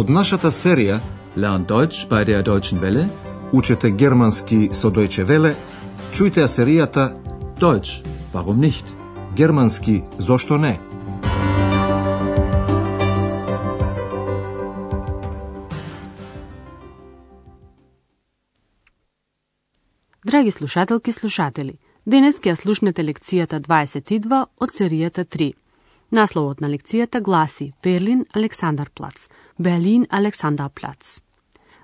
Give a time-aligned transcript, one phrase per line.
[0.00, 0.94] Од нашата серија
[1.36, 3.04] Lern Deutsch bei der Deutschen Welle.
[3.52, 5.52] Учете германски со Deutsche Welle.
[6.12, 7.04] Чујте ја серијата
[7.60, 8.00] Deutsch,
[8.32, 8.84] warum nicht?
[9.36, 10.78] Германски, зошто не?
[20.24, 25.59] Драги слушателки и слушатели, денес ќе ја слушнете лекцијата 22 од серијата 3.
[26.10, 29.28] Насловот на лекцијата гласи Берлин Александарплац,
[29.58, 31.20] Берлин Александарплац.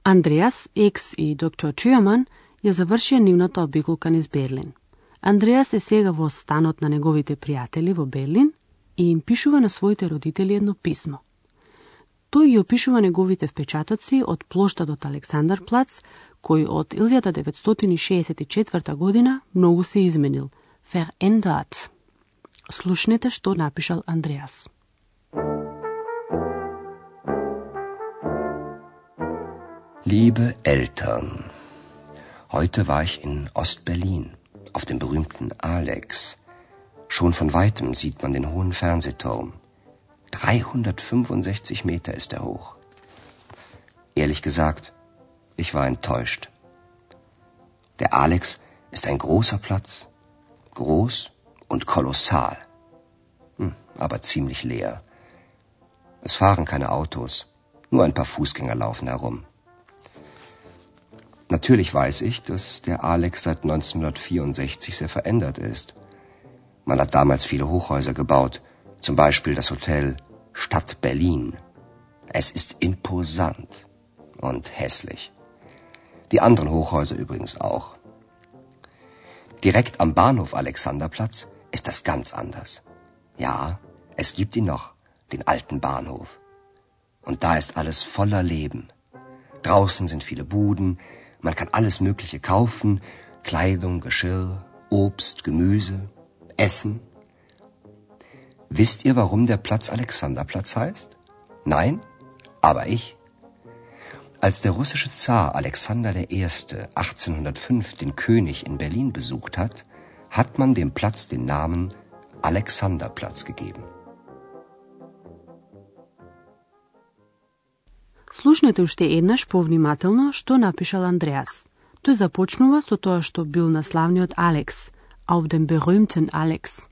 [0.03, 2.27] Андреас, Екс и доктор Тюрман
[2.65, 4.73] ја завршија нивната обиколка низ Берлин.
[5.23, 8.53] Андреас е сега во станот на неговите пријатели во Берлин
[8.97, 11.17] и им пишува на своите родители едно писмо.
[12.33, 16.03] Тој ги опишува неговите впечатоци од плоштадот Александар Плац,
[16.43, 20.51] кој од 1964 година многу се изменил.
[20.93, 21.96] Verändert.
[22.70, 24.70] Слушнете што напишал Андреас.
[30.06, 31.46] Liebe Eltern,
[32.52, 34.36] heute war ich in Ostberlin,
[34.74, 36.38] auf dem berühmten Alex.
[37.08, 39.54] Schon von weitem sieht man den hohen Fernsehturm.
[40.32, 42.76] 365 Meter ist er hoch.
[44.16, 44.94] Ehrlich gesagt,
[45.56, 46.50] ich war enttäuscht.
[48.00, 48.60] Der Alex
[48.92, 50.08] ist ein großer Platz.
[50.74, 51.32] Groß
[51.69, 52.57] und kolossal.
[53.59, 55.03] Hm, aber ziemlich leer.
[56.23, 57.47] Es fahren keine Autos.
[57.91, 59.45] Nur ein paar Fußgänger laufen herum.
[61.49, 65.95] Natürlich weiß ich, dass der Alex seit 1964 sehr verändert ist.
[66.85, 68.63] Man hat damals viele Hochhäuser gebaut,
[69.01, 70.17] zum Beispiel das Hotel
[70.53, 71.57] Stadt Berlin.
[72.29, 73.87] Es ist imposant
[74.39, 75.33] und hässlich.
[76.33, 77.97] Die anderen Hochhäuser übrigens auch.
[79.63, 82.83] Direkt am Bahnhof Alexanderplatz ist das ganz anders.
[83.39, 83.79] Ja,
[84.17, 84.95] es gibt ihn noch,
[85.33, 86.39] den alten Bahnhof.
[87.23, 88.89] Und da ist alles voller Leben.
[89.63, 90.99] Draußen sind viele Buden,
[91.41, 93.01] man kann alles Mögliche kaufen,
[93.43, 96.09] Kleidung, Geschirr, Obst, Gemüse,
[96.57, 97.01] Essen.
[98.69, 101.17] Wisst ihr, warum der Platz Alexanderplatz heißt?
[101.65, 102.01] Nein?
[102.61, 103.17] Aber ich.
[104.41, 106.45] Als der russische Zar Alexander I.
[106.95, 109.85] 1805 den König in Berlin besucht hat,
[110.37, 111.89] hat man dem Platz den Namen
[112.43, 113.83] Alexanderplatz gegeben.
[118.41, 121.65] Слушнете уште еднаш повнимателно што напишал Андреас.
[122.05, 124.93] Тој започнува со тоа што бил на славниот Алекс,
[125.27, 126.89] auf dem berühmten Alex.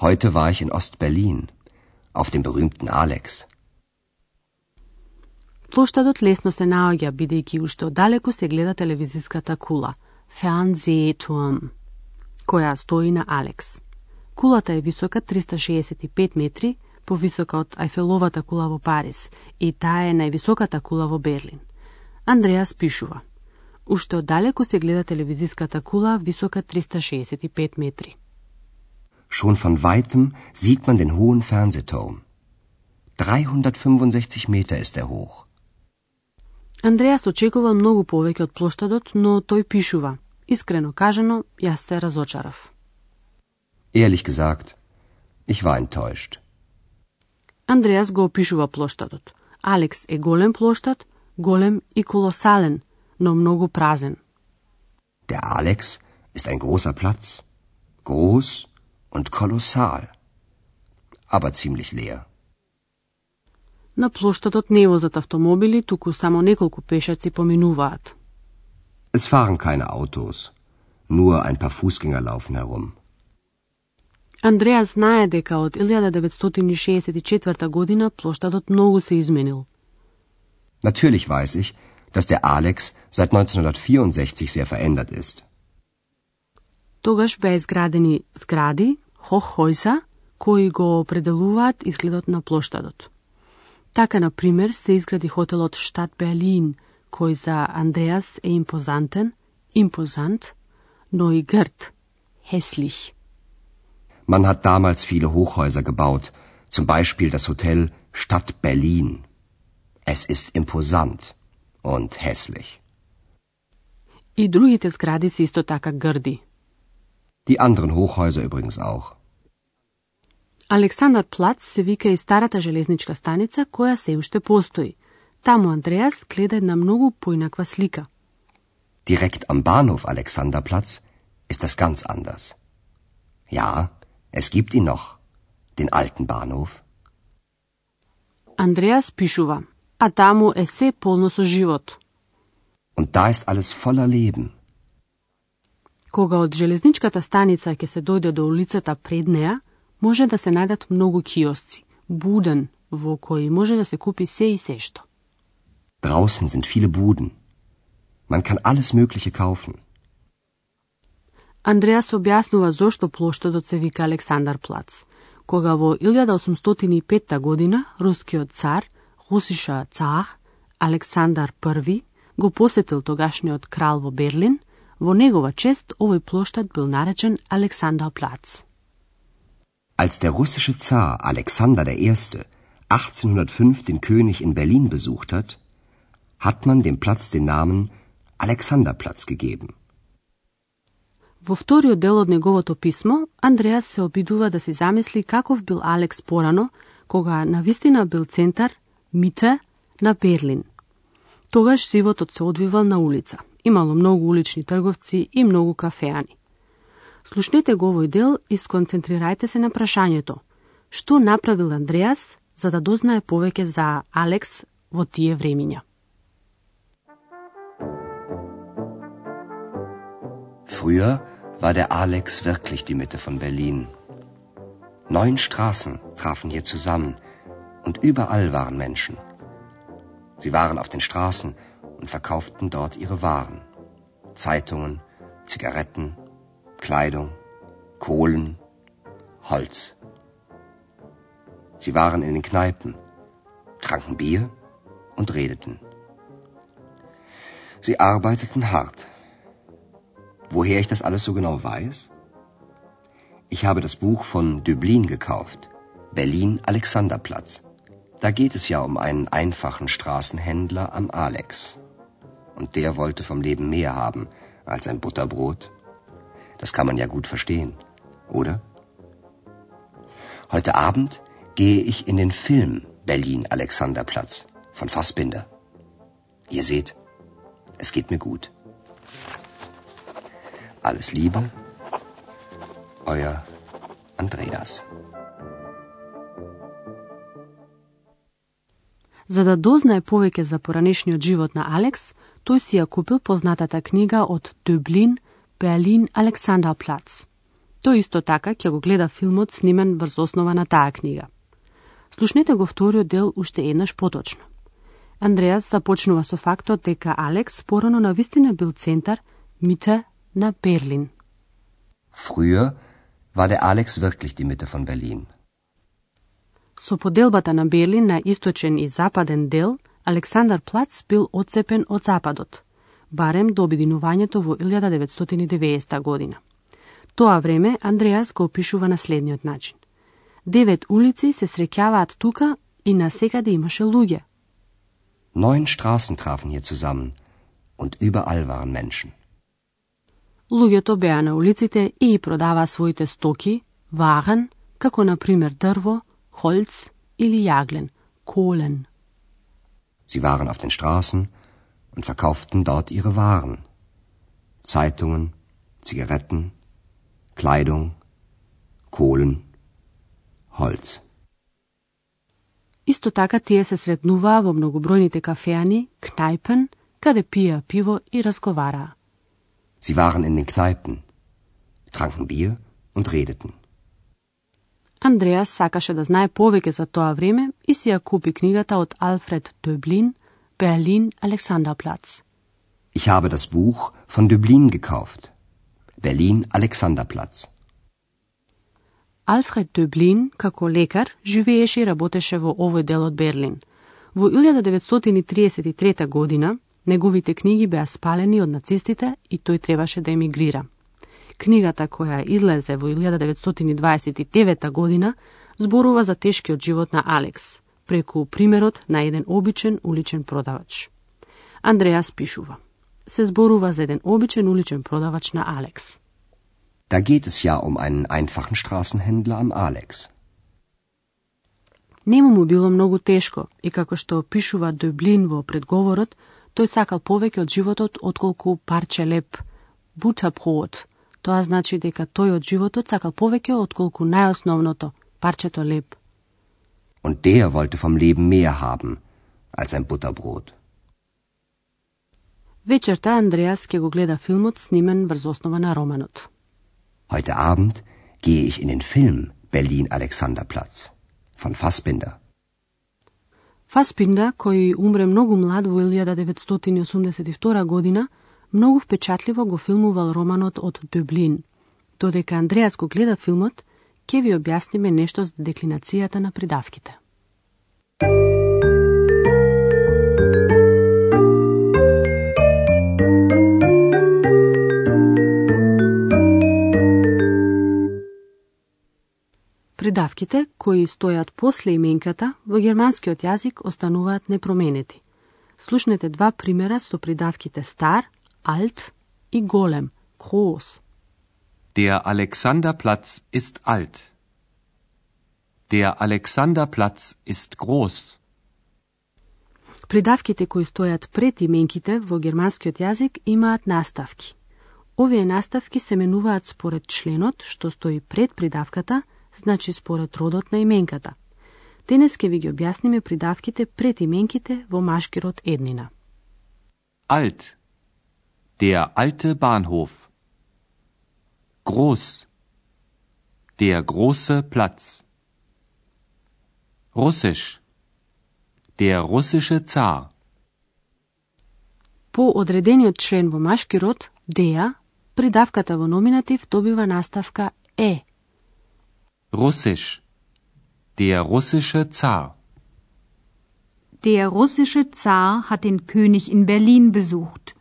[0.00, 1.50] Heute war ich in Ostberlin,
[2.12, 3.46] auf dem berühmten Alex.
[5.72, 9.94] Плоштадот лесно се наоѓа, бидејќи уште оддалеку се гледа телевизиската кула,
[10.40, 11.70] Fernsehturm,
[12.48, 13.80] која стои на Алекс.
[14.34, 20.80] Кулата е висока 365 метри, повисока од Айфеловата кула во Париз, и таа е највисоката
[20.80, 21.60] кула во Берлин.
[22.26, 23.20] Андреас пишува.
[23.86, 28.16] Уште оддалеку се гледа телевизиската кула висока 365 метри.
[29.30, 32.20] Schon von weitem sieht man den hohen Fernsehturm.
[33.16, 35.44] 365 Meter ist er hoch.
[36.82, 40.18] Андреас очекувал многу повеќе од плоштадот, но тој пишува.
[40.48, 42.72] Искрено кажано, јас се разочарав.
[43.94, 44.76] Ehrlich gesagt,
[45.46, 46.40] ich war enttäuscht.
[47.66, 49.34] Андреас го опишува плоштадот.
[49.62, 51.06] Алекс е голем плоштад,
[51.38, 52.80] голем и колосален,
[53.20, 54.16] но многу празен.
[55.28, 55.98] Der Alex
[56.34, 57.42] ist ein großer Platz.
[58.04, 58.48] Groß
[59.10, 60.02] und kolossal.
[61.30, 62.24] Aber ziemlich leer.
[63.96, 68.17] На плоштадот не возат автомобили, туку само неколку пешаци поминуваат.
[69.12, 70.52] Es fahren keine Autos.
[71.08, 72.92] Nur ein paar Fußgänger laufen herum.
[74.42, 79.66] Андреас знае дека од 1964 година плоштадот многу се изменил.
[80.84, 81.74] Natürlich weiß ich,
[82.12, 85.42] dass der Alex seit 1964 sehr verändert ist.
[87.02, 90.00] Тогаш беа изградени згради, хоххойса,
[90.38, 93.10] кои го определуваат изгледот на плоштадот.
[93.94, 96.74] Така, на пример, се изгради хотелот Штат Берлин,
[97.11, 99.33] кој за Андреас е импозантен,
[99.75, 100.43] импозант,
[101.11, 101.93] но и грд,
[102.51, 103.13] hässlich.
[104.27, 106.31] Man hat damals viele Hochhäuser gebaut,
[106.69, 107.91] zum Beispiel das Hotel
[108.21, 109.09] Stadt Berlin.
[110.05, 111.35] Es ist imposant
[111.81, 112.79] und hässlich.
[114.37, 116.39] И другите згради се исто така грди.
[117.49, 119.15] Die anderen Hochhäuser übrigens auch.
[120.69, 124.95] Александар Плац се вика и старата железничка станица која се уште постои.
[125.42, 128.06] Таму Андреас гледа една многу поинаква слика.
[129.06, 131.00] Direkt am Bahnhof Alexanderplatz
[131.48, 132.54] ist das ganz anders.
[133.50, 133.88] Ja,
[134.32, 135.04] es gibt ihn noch,
[135.78, 136.82] den alten Bahnhof.
[138.56, 139.62] Андреас пишува.
[139.98, 141.98] а таму е се полно со живот.
[142.96, 144.48] Und da ist alles voller Leben.
[146.10, 149.60] Кога од железничката станица ќе се дојде до улицата пред неа,
[150.00, 154.58] може да се најдат многу киосци, буден, во кои може да се купи се и
[154.58, 155.02] се што.
[156.01, 157.31] Draußen sind viele Buden.
[158.27, 159.73] Man kann alles Mögliche kaufen.
[161.63, 165.05] Андреас објаснува зошто плоштадот се вика Александар Плац.
[165.45, 168.83] Кога во 1805 година рускиот цар,
[169.29, 170.25] Русиша цар,
[170.79, 172.03] Александар I,
[172.37, 174.59] го посетил тогашниот крал во Берлин,
[174.99, 178.63] во негова чест овој плоштад бил наречен Александар Плац.
[179.95, 182.09] Als der russische Zar Alexander I.
[182.89, 185.57] 1805 den König in Berlin besucht hat,
[186.38, 187.90] hat man dem Platz den Namen
[188.38, 189.68] Alexanderplatz gegeben.
[191.48, 196.22] Во вториот дел од неговото писмо, Андреас се обидува да си замисли каков бил Алекс
[196.22, 196.68] порано,
[197.08, 198.72] кога на вистина бил центар,
[199.12, 199.58] мите,
[200.02, 200.64] на Берлин.
[201.50, 203.38] Тогаш животот се одвивал на улица.
[203.64, 206.36] Имало многу улични трговци и многу кафеани.
[207.24, 210.38] Слушнете го овој дел и сконцентрирајте се на прашањето.
[210.90, 215.87] Што направил Андреас за да дознае повеќе за Алекс во тие времиња?
[220.78, 221.20] Früher
[221.58, 223.88] war der Alex wirklich die Mitte von Berlin.
[225.08, 227.16] Neun Straßen trafen hier zusammen
[227.84, 229.16] und überall waren Menschen.
[230.36, 231.56] Sie waren auf den Straßen
[231.98, 233.60] und verkauften dort ihre Waren.
[234.36, 235.00] Zeitungen,
[235.46, 236.16] Zigaretten,
[236.80, 237.32] Kleidung,
[237.98, 238.56] Kohlen,
[239.50, 239.96] Holz.
[241.80, 242.94] Sie waren in den Kneipen,
[243.80, 244.48] tranken Bier
[245.16, 245.80] und redeten.
[247.80, 249.08] Sie arbeiteten hart.
[250.50, 252.10] Woher ich das alles so genau weiß?
[253.50, 255.68] Ich habe das Buch von Döblin gekauft,
[256.12, 257.62] Berlin Alexanderplatz.
[258.20, 261.78] Da geht es ja um einen einfachen Straßenhändler am Alex.
[262.56, 264.26] Und der wollte vom Leben mehr haben
[264.64, 265.70] als ein Butterbrot.
[266.58, 267.74] Das kann man ja gut verstehen,
[268.28, 268.60] oder?
[270.50, 271.22] Heute Abend
[271.54, 275.46] gehe ich in den Film Berlin Alexanderplatz von Fassbinder.
[276.50, 276.96] Ihr seht,
[277.76, 278.50] es geht mir gut.
[280.88, 281.50] Alles Liebe,
[283.04, 283.36] euer
[284.16, 284.82] Andreas.
[289.28, 294.24] За да дознае повеќе за поранешниот живот на Алекс, тој си ја купил познатата книга
[294.24, 295.18] од Дублин,
[295.60, 297.26] Берлин, Александарплац.
[297.84, 301.28] Тој исто така ќе го гледа филмот снимен врз основа на таа книга.
[302.16, 304.40] Слушнете го вториот дел уште еднаш поточно.
[305.20, 309.20] Андреас започнува со фактот дека Алекс порано на вистина бил центар,
[309.60, 310.04] мите
[310.38, 311.04] на Берлин.
[312.26, 312.66] Früher
[313.38, 315.26] war der Alex wirklich die Mitte von Berlin.
[316.80, 322.62] Со поделбата на Берлин на источен и западен дел, Александар Плац бил одцепен од западот,
[323.10, 326.36] барем до обединувањето во 1990 година.
[327.14, 329.76] Тоа време Андреас го опишува на следниот начин.
[330.46, 334.20] Девет улици се среќаваат тука и на секаде имаше луѓе.
[335.34, 337.12] Neun Straßen trafen hier zusammen
[337.76, 339.17] und überall waren Menschen.
[340.50, 343.60] Луѓето беа на улиците и продаваа своите стоки,
[343.92, 346.00] варен, како на пример дрво,
[346.32, 347.88] Holz или јаглен,
[348.24, 348.86] Kohlen.
[350.06, 351.28] Sie waren auf den Straßen
[351.96, 353.58] und verkauften dort ihre Waren.
[354.62, 355.32] Zeitungen,
[355.82, 356.52] Zigaretten,
[357.34, 357.92] Kleidung,
[358.90, 359.42] Kohlen,
[360.50, 361.00] Holz.
[362.86, 366.68] Исто така тие се сретнуваа во многобројните кафеани, кнајпен,
[367.00, 368.97] каде пија пиво и разговараа.
[369.79, 371.03] Sie waren in den Kneipen,
[371.91, 372.57] tranken Bier
[372.93, 373.53] und redeten.
[374.99, 379.53] Андреас сакаше да знае повеќе за тоа време и си ја купи книгата од Алфред
[379.63, 380.13] Дöblin,
[380.57, 382.23] Berlin Alexanderplatz.
[382.95, 385.31] Ich habe das Buch von Döblin gekauft.
[386.01, 387.47] Berlin Alexanderplatz.
[389.25, 393.59] Алфред Дöblin, како лекар, живееше и работеше во овој дел од Берлин.
[394.15, 396.57] Во 1933 година,
[396.88, 400.64] неговите книги беа спалени од нацистите и тој требаше да емигрира.
[401.38, 405.14] Книгата која излезе во 1929 година
[405.58, 410.90] зборува за тешкиот живот на Алекс, преку примерот на еден обичен уличен продавач.
[411.62, 412.56] Андреас пишува.
[413.06, 416.00] Се зборува за еден обичен уличен продавач на Алекс.
[416.90, 420.08] Da geht es ja um einen einfachen Straßenhändler am Alex.
[422.06, 426.16] Нему му било многу тешко и како што опишува Дöблин во предговорот,
[426.54, 429.36] тој сакал повеќе од животот отколку парче леп,
[429.94, 430.84] бутапроот.
[431.22, 435.94] Тоа значи дека тој од животот сакал повеќе отколку најосновното, парчето леп.
[437.02, 438.98] Und der wollte vom Leben mehr haben
[439.52, 440.52] als ein Butterbrot.
[442.64, 446.28] Вечерта Андреас ќе го гледа филмот снимен врз основа на романот.
[447.10, 447.82] Heute Abend
[448.22, 450.90] gehe ich in den Film Berlin-Alexanderplatz
[451.36, 452.20] von Fassbinder.
[453.68, 458.08] Фаспинда, кој умре многу млад во 1982 година,
[458.52, 461.42] многу впечатливо го филмувал романот од Дублин.
[462.00, 463.64] Додека Андреас го гледа филмот,
[464.08, 466.96] ќе ви објасниме нешто за деклинацијата на придавките.
[479.88, 485.00] Придавките, кои стојат после именката, во германскиот јазик остануваат непроменети.
[485.56, 488.04] Слушнете два примера со придавките стар,
[488.44, 488.92] alt
[489.32, 490.80] и голем, groß.
[491.74, 494.12] Der Alexanderplatz ist alt.
[495.70, 498.18] Der Alexanderplatz ist groß.
[499.88, 504.36] Придавките кои стојат пред именките во германскиот јазик имаат наставки.
[504.98, 509.02] Овие наставки се менуваат според членот што стои пред придавката,
[509.34, 511.14] значи според родот на именката.
[511.88, 515.88] Денес ќе ви ги објасниме придавките пред именките во машки род еднина.
[517.08, 517.56] Alt.
[518.60, 520.10] Der alte Bahnhof.
[521.64, 522.26] Groß.
[523.58, 525.04] Der große Platz.
[526.94, 527.60] Russisch.
[528.78, 530.10] Der russische Zar.
[532.12, 534.74] По одредениот член во машки род, деа,
[535.14, 538.04] придавката во номинатив добива наставка е.
[539.33, 540.01] Russisch.
[540.97, 542.37] Der russische Zar.
[544.03, 547.55] Der russische Zar hat den König in Berlin besucht.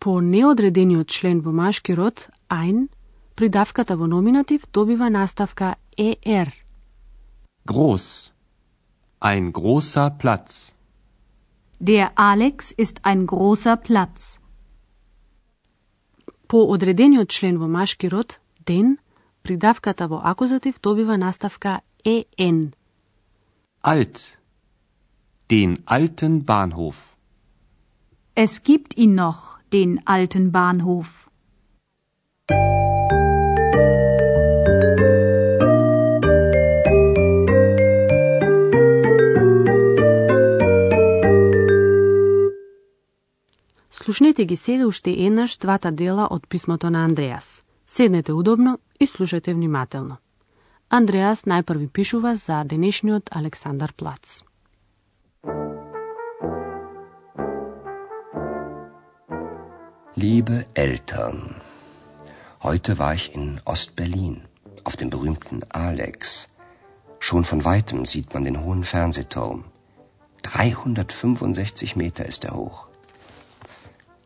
[0.00, 2.88] По неодредениот член во машки род, ein,
[3.34, 6.52] придавката во номинатив добива наставка er.
[7.66, 8.32] Groß.
[9.20, 10.72] Ein großer Platz.
[11.78, 14.40] Der Alex ist ein großer Platz.
[16.48, 18.98] По одредениот член во машки род, den,
[19.43, 22.73] придавката во акузатив добива наставка en.
[23.83, 24.37] Alt.
[25.49, 27.15] Den alten Bahnhof.
[28.35, 31.27] Es gibt ihn noch, den alten Bahnhof.
[43.91, 47.63] Слушнете ги сега уште еднаш двата дела од писмото на Андреас.
[47.90, 50.18] Седнете удобно и слушајте внимателно.
[50.88, 54.42] Андреас најпрви пишува за денешниот Александар Плац.
[60.16, 61.56] Liebe Eltern,
[62.62, 64.42] heute war ich in Ostberlin,
[64.84, 66.48] auf dem berühmten Alex.
[67.18, 69.64] Schon von weitem sieht man den hohen Fernsehturm.
[70.42, 72.86] 365 Meter ist er hoch.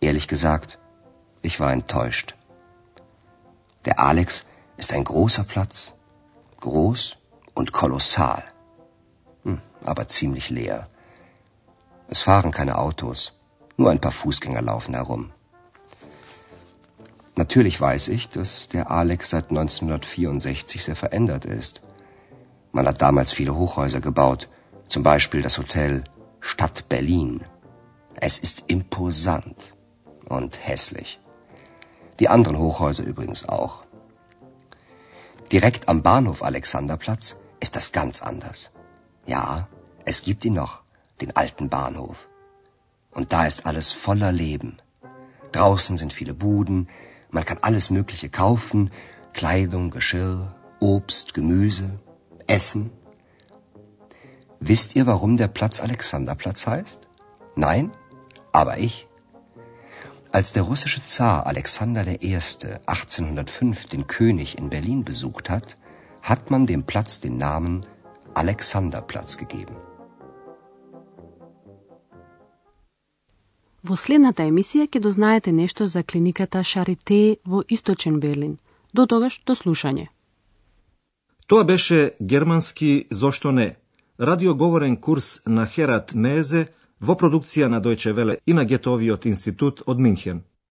[0.01, 0.79] Ehrlich gesagt,
[1.43, 2.35] ich war enttäuscht.
[3.86, 4.46] Der Alex
[4.78, 5.94] ist ein großer Platz.
[6.60, 7.18] Groß
[7.54, 8.44] und kolossal.
[9.44, 10.90] Hm, aber ziemlich leer.
[12.08, 13.34] Es fahren keine Autos.
[13.78, 15.32] Nur ein paar Fußgänger laufen herum.
[17.36, 21.82] Natürlich weiß ich, dass der Alex seit 1964 sehr verändert ist.
[22.72, 24.50] Man hat damals viele Hochhäuser gebaut,
[24.88, 26.04] zum Beispiel das Hotel
[26.40, 27.44] Stadt Berlin.
[28.16, 29.76] Es ist imposant
[30.30, 31.20] und hässlich.
[32.20, 33.84] Die anderen Hochhäuser übrigens auch.
[35.52, 38.72] Direkt am Bahnhof Alexanderplatz ist das ganz anders.
[39.26, 39.68] Ja,
[40.06, 40.82] es gibt ihn noch,
[41.22, 42.28] den alten Bahnhof.
[43.12, 44.78] Und da ist alles voller Leben.
[45.52, 46.90] Draußen sind viele Buden,
[47.32, 48.92] man kann alles Mögliche kaufen,
[49.34, 52.00] Kleidung, Geschirr, Obst, Gemüse,
[52.48, 52.92] Essen.
[54.60, 57.08] Wisst ihr, warum der Platz Alexanderplatz heißt?
[57.56, 57.92] Nein?
[58.52, 59.08] Aber ich.
[60.38, 62.36] Als der russische Zar Alexander I.
[62.36, 65.78] 1805 den König in Berlin besucht hat,
[66.22, 67.86] hat man dem Platz den Namen
[68.34, 69.76] Alexanderplatz gegeben.
[73.88, 78.58] Во следната емисија ќе дознаете нешто за клиниката Шарите во Источен Берлин.
[78.94, 80.08] До тогаш, до слушање.
[81.48, 83.76] Тоа беше германски Зошто не?
[84.20, 86.68] Радиоговорен курс на Херат Мезе
[87.06, 90.42] во продукција на Дојче Веле и на Гетовиот институт од Минхен.